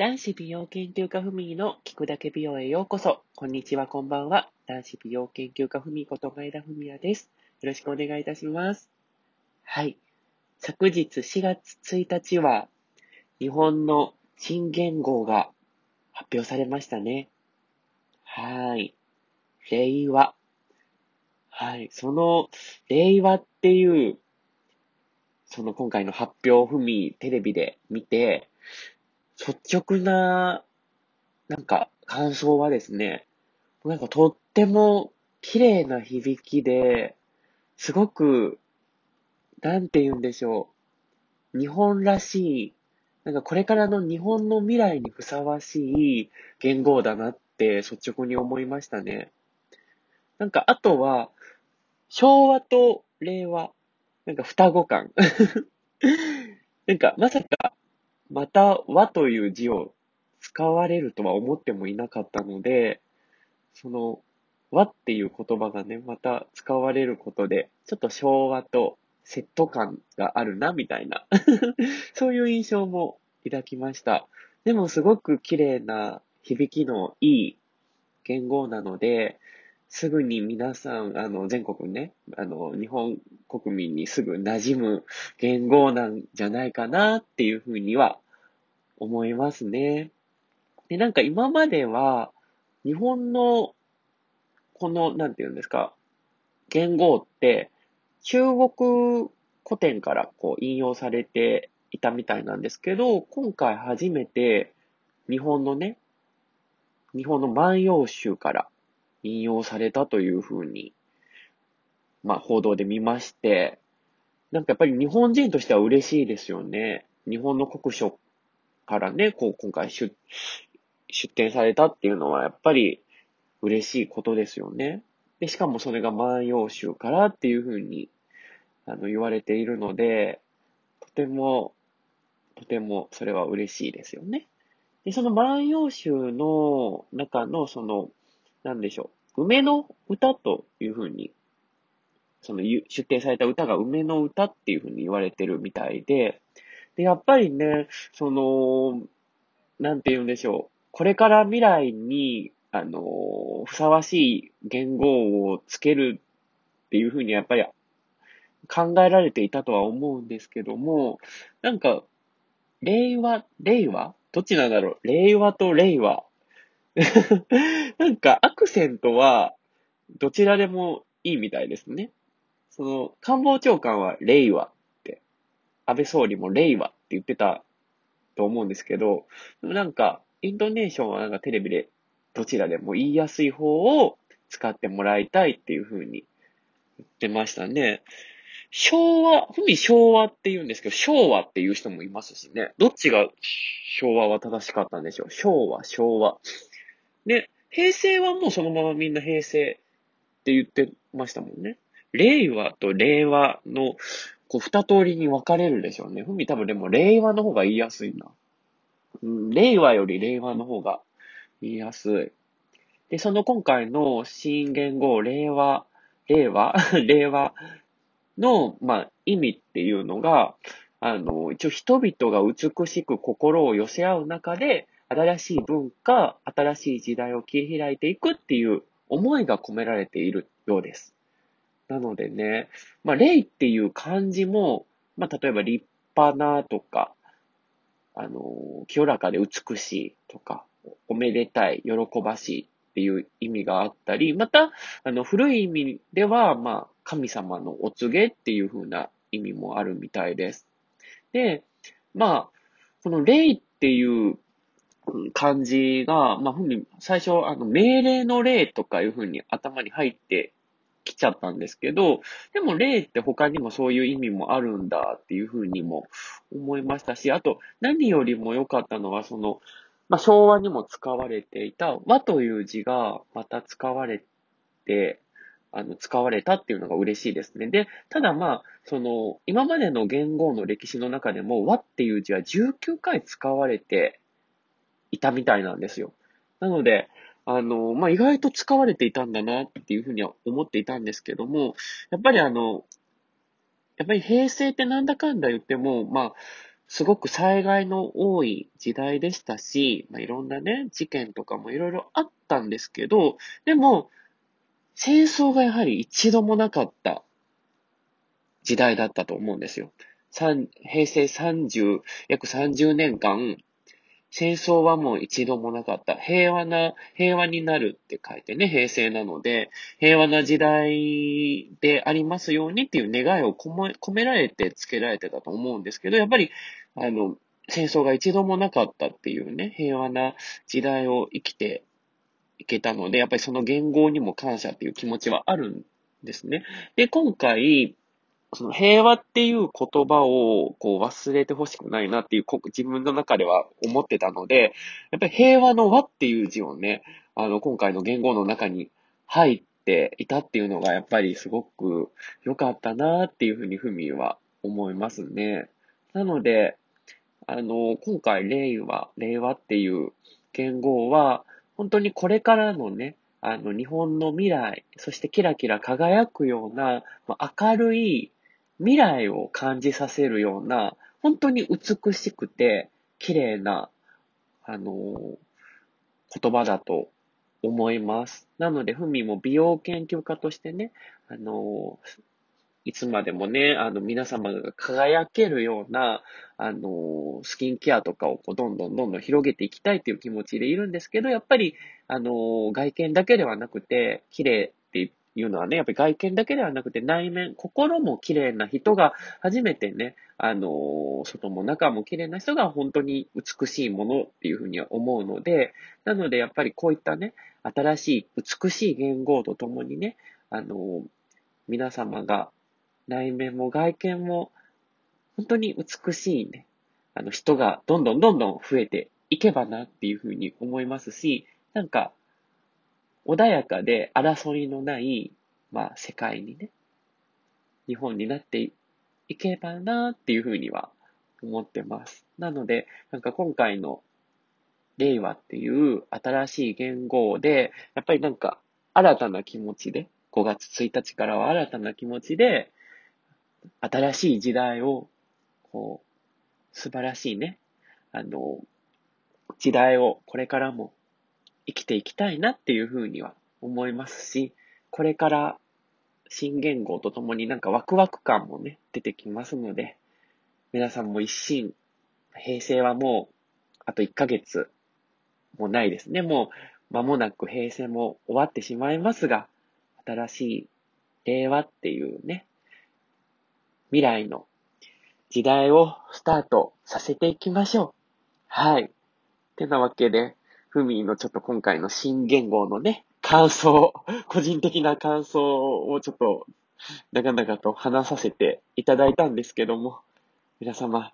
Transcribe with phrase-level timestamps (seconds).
[0.00, 3.20] 男子美容研究家ふみの聞くだけ美容へようこそ。
[3.36, 4.48] こんにちは、こんばんは。
[4.66, 7.30] 男子美容研究家ふみこと前田文也です。
[7.60, 8.88] よろしくお願いいたします。
[9.62, 9.98] はい。
[10.56, 12.68] 昨日4月1日は、
[13.40, 15.50] 日本の新元号が
[16.12, 17.28] 発表されましたね。
[18.24, 18.94] はい。
[19.70, 20.34] 令和。
[21.50, 21.90] はい。
[21.92, 22.48] その、
[22.88, 24.16] 令和っていう、
[25.44, 28.48] その今回の発表をふみテレビで見て、
[29.46, 30.62] 率直な、
[31.48, 33.26] なんか、感想はですね、
[33.84, 37.16] なんかとっても綺麗な響きで、
[37.76, 38.58] すごく、
[39.62, 40.68] なんて言うんでしょ
[41.54, 41.58] う。
[41.58, 42.74] 日本らしい、
[43.24, 49.30] なんかこれからの日本の未来にふさわしい言語だなって率直に思いましたね。
[50.38, 51.30] なんかあとは、
[52.10, 53.70] 昭和と令和、
[54.26, 55.12] なんか双子感。
[56.86, 57.72] なんかまさか
[58.30, 59.92] また和という字を
[60.40, 63.00] 使われるとは思ってもいなかったので、
[63.74, 64.20] その
[64.70, 71.26] 和っていう言葉がね、また使われることで、ちょっと昭和とセット感があるな、みたいな
[72.14, 74.26] そういう印象も抱きました。
[74.64, 77.58] でもすごく綺麗な響きのいい
[78.24, 79.38] 言語なので、
[79.90, 85.04] すぐに皆さん、あの、全国ね、あの、日本国民にすぐ馴染む
[85.36, 88.18] 言語なんじゃないかなっていうふうには
[88.98, 90.12] 思いますね。
[90.88, 92.30] で、なんか今までは、
[92.84, 93.74] 日本の、
[94.74, 95.92] この、なんていうんですか、
[96.68, 97.68] 言語って、
[98.22, 99.28] 中国
[99.66, 104.72] 古典からこう引用されていたみたいなんですけど、今回初めて
[105.28, 105.98] 日本のね、
[107.12, 108.69] 日本の万葉集から
[109.22, 110.92] 引用されたというふうに、
[112.22, 113.78] まあ報道で見まして、
[114.52, 117.06] なんかやっぱり日本人としては嬉しいですよね。
[117.28, 118.18] 日本の国書
[118.86, 120.12] からね、こう今回出、
[121.08, 123.00] 出展されたっていうのはやっぱり
[123.62, 125.02] 嬉しいことですよね。
[125.38, 128.08] で、しかもそれが万葉集からっていうふうに、
[128.86, 130.40] あの、言われているので、
[131.00, 131.72] とても、
[132.56, 134.48] とてもそれは嬉しいですよね。
[135.04, 138.10] で、その万葉集の中のその、
[138.64, 139.42] なんでしょう。
[139.44, 141.32] 梅の歌というふうに、
[142.42, 146.40] その出展された歌が梅の歌っていうふうに言われてるみたいで、
[146.96, 149.02] で、やっぱりね、その、
[149.78, 150.76] なんて言うんでしょう。
[150.90, 156.20] これから未来に、あの、ふさわしい言語をつける
[156.86, 157.64] っていうふうにやっぱり
[158.68, 161.18] 考えられていたとは思うんですけども、
[161.62, 162.02] なんか、
[162.82, 164.14] 令和、令和？
[164.32, 165.06] どっちなんだろう？
[165.06, 166.24] 令和と令和
[168.00, 169.52] なんかアクセントは
[170.18, 172.10] どちらでもいいみたいですね。
[172.70, 174.70] その官房長官は令和っ
[175.04, 175.20] て、
[175.84, 177.62] 安倍総理も令和って言ってた
[178.38, 179.26] と思うんですけど、
[179.60, 181.90] なんかイントネーションはなんかテレビで
[182.32, 183.66] どちらでも言いやすい方
[184.02, 184.16] を
[184.48, 186.24] 使ってもらいたいっていう風に
[186.96, 188.02] 言ってましたね。
[188.70, 192.72] 昭和、ふみ昭和って言うんですけど、昭和っていう人もいますしね。
[192.78, 193.28] どっちが
[193.98, 196.38] 昭和は正しかったんでしょう昭和、昭和。
[197.26, 199.78] で、平成はもうそのままみんな平成
[200.40, 201.78] って言ってましたもんね。
[202.12, 203.96] 令和と令和の、
[204.48, 206.22] こう、二通りに分かれるでしょうね。
[206.22, 208.26] ふみ多分でも令和の方が言いやすいな。
[209.22, 211.00] うん、令和より令和の方が
[211.62, 212.32] 言いやすい。
[213.10, 215.84] で、その今回の新言語、令和、
[216.28, 216.74] 令和
[217.06, 217.54] 令和
[218.38, 220.54] の、まあ、意味っていうのが、
[221.00, 231.14] あの、一応人々が美しく心を寄せ合う中で、新しい文化、新しい時代を切り開いていくっていう思いが込められているようです。
[231.88, 232.68] なのでね、
[233.02, 235.84] まあ、霊っていう漢字も、まあ、例えば立
[236.16, 237.12] 派なとか、
[238.14, 240.64] あの、清らかで美しいとか、
[241.08, 244.70] おめでたい、喜ばしいっていう意味があったり、また、
[245.02, 250.68] あの、古い意味では、まあ、神様のお告げっていう風な意味もあるみたいです。
[251.32, 251.64] で、
[252.14, 252.60] まあ、
[253.02, 254.38] この霊っていう
[255.32, 260.52] 感じが、まあ、ふみ、最初、あの、命令の例とかいうふうに頭に入って
[261.04, 262.20] きちゃったんですけど、
[262.52, 266.06] でも例って他にもそういう意味もあるんだっていうふうにも
[266.52, 269.60] 思いましたし、あと、何よりも良かったのは、その、
[270.08, 274.24] まあ、昭和にも使われていた和という字がまた使われ
[274.84, 275.20] て、
[275.72, 277.68] あの、使われたっていうのが嬉しいですね。
[277.68, 284.18] で、ただまあ、その、今までの言語の歴史の中でも和っていう字は19回使われて
[285.10, 286.12] いたみたいなんですよ。
[286.60, 287.08] なので、
[287.44, 291.74] あの、まあ、意外と使われていたんだなっていうふうには思っていたんですけども、
[292.10, 292.84] やっぱりあの、
[293.96, 296.32] やっぱり平成ってなんだかんだ言っても、まあ、
[296.86, 304.10] すごく災害の多い時代でしたし、まあ、いろんなね、事件とかもいろいろあったんですけど、でも、
[304.94, 307.22] 戦争がやはり一度もなかった
[308.62, 309.92] 時代だったと思うんですよ。
[310.32, 313.56] 平成30、約30年間、
[314.30, 316.14] 戦争はもう一度もなかった。
[316.14, 326.50] 平和な、平和になるって書いてね、平成なので、平和な時代でありますようにっていう願いを込め込められて付けられてたと思うんですけど、やっぱり、
[326.94, 327.36] あの、
[327.68, 330.34] 戦争が一度もなかったっていうね、平和な
[330.66, 331.82] 時代を生きて
[332.58, 335.82] いけたので、やっぱりその言語にも感謝っていう気持ちはあるん
[336.22, 336.64] ですね。
[336.94, 337.96] で、今回、
[338.52, 344.74] その平和っていう言葉をこう忘れてほしくないなっていう自分の中では思ってたので、
[345.12, 347.02] やっぱり平和の和っていう字をね、
[347.36, 348.90] あの今回の言語の中に
[349.26, 352.10] 入っていたっていうのがやっぱりすごく
[352.42, 355.68] 良かったなっていうふうにふみは思いますね。
[356.12, 356.76] なので、
[357.46, 360.12] あの、今回令和、令和っていう
[360.52, 361.44] 言語は、
[361.76, 368.32] 本当にこれからのね、あの、日本の未来、そしてキラキラ輝くような、まあ、明るい
[368.80, 372.88] 未来を感じさせるような、本当に美しくて
[373.18, 373.90] 綺麗な、
[374.64, 377.10] あのー、言葉だと
[377.62, 378.48] 思います。
[378.58, 380.92] なので、ふみも美容研究家としてね、
[381.28, 382.22] あのー、
[382.86, 386.22] いつまでもね、あの、皆様が輝けるような、
[386.56, 391.74] あの、スキンケアとかをこうどんどんどんどん広げていきたいという気持ちでいるんですけど、やっぱり、
[392.08, 394.72] あの、外見だけではなくて、綺麗
[395.36, 405.72] いうのはね、やっぱり外見だけではなくて内面、心も綺麗な人が初めてね、あの、外も中も綺麗な人が本当に美しいものっていうふうには思うので、
[406.04, 408.26] なのでやっぱりこういったね、新しい
[408.62, 410.16] 美しい言語とともにね、
[410.50, 411.04] あの、
[411.68, 412.50] 皆様が
[413.06, 414.50] 内面も外見も
[415.36, 416.66] 本当に美しいね、
[417.14, 422.12] あの人がどんどんどんどん増えていけばなっていうふうに思いますし、なんか
[423.26, 425.32] 穏やかで争いのない、
[425.72, 426.70] まあ、世界にね、
[427.86, 428.72] 日本になって
[429.28, 430.90] いけばなっていうふうには
[431.42, 432.24] 思ってます。
[432.38, 434.02] なので、なんか今回の
[434.98, 438.58] 令和っていう新しい言語で、やっぱりなんか
[438.92, 442.70] 新たな気持ちで、5月1日からは新たな気持ちで、
[443.80, 445.08] 新しい時代を、
[445.70, 447.58] こう、素晴らしいね、
[448.12, 448.60] あの、
[449.58, 450.92] 時代をこれからも
[451.70, 454.52] 生きていきたいなっていうふうには思いますし、
[454.90, 455.58] これから
[456.28, 459.96] 新言語とともになんかワクワク感もね、出てきますので、
[460.72, 461.72] 皆さんも一心、
[462.34, 463.34] 平成はもう、
[463.86, 464.70] あと1ヶ月
[465.58, 466.22] もないですね。
[466.22, 466.50] も
[466.90, 469.48] う間もなく平成も終わってしまいますが、
[470.04, 470.68] 新しい
[471.24, 472.46] 令和っていうね、
[473.90, 474.46] 未来の
[475.28, 477.94] 時代をスタートさせていきましょう。
[478.48, 478.90] はい。
[479.56, 480.34] てなわけで、
[480.70, 483.92] ふみのちょっと今回の新言語のね、感想、
[484.28, 486.46] 個人的な感想をちょっと、
[487.12, 489.98] 長々と話させていただいたんですけども、
[490.60, 491.12] 皆様、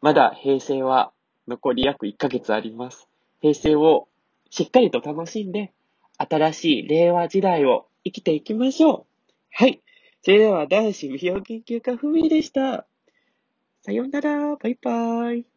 [0.00, 1.12] まだ平成は
[1.46, 3.06] 残り約1ヶ月あります。
[3.42, 4.08] 平成を
[4.48, 5.72] しっかりと楽しんで、
[6.16, 9.04] 新しい令和時代を生きていきましょう。
[9.50, 9.82] はい。
[10.22, 12.86] それでは男子美容研究家ふみでした。
[13.82, 14.56] さようなら。
[14.56, 15.53] バイバーイ。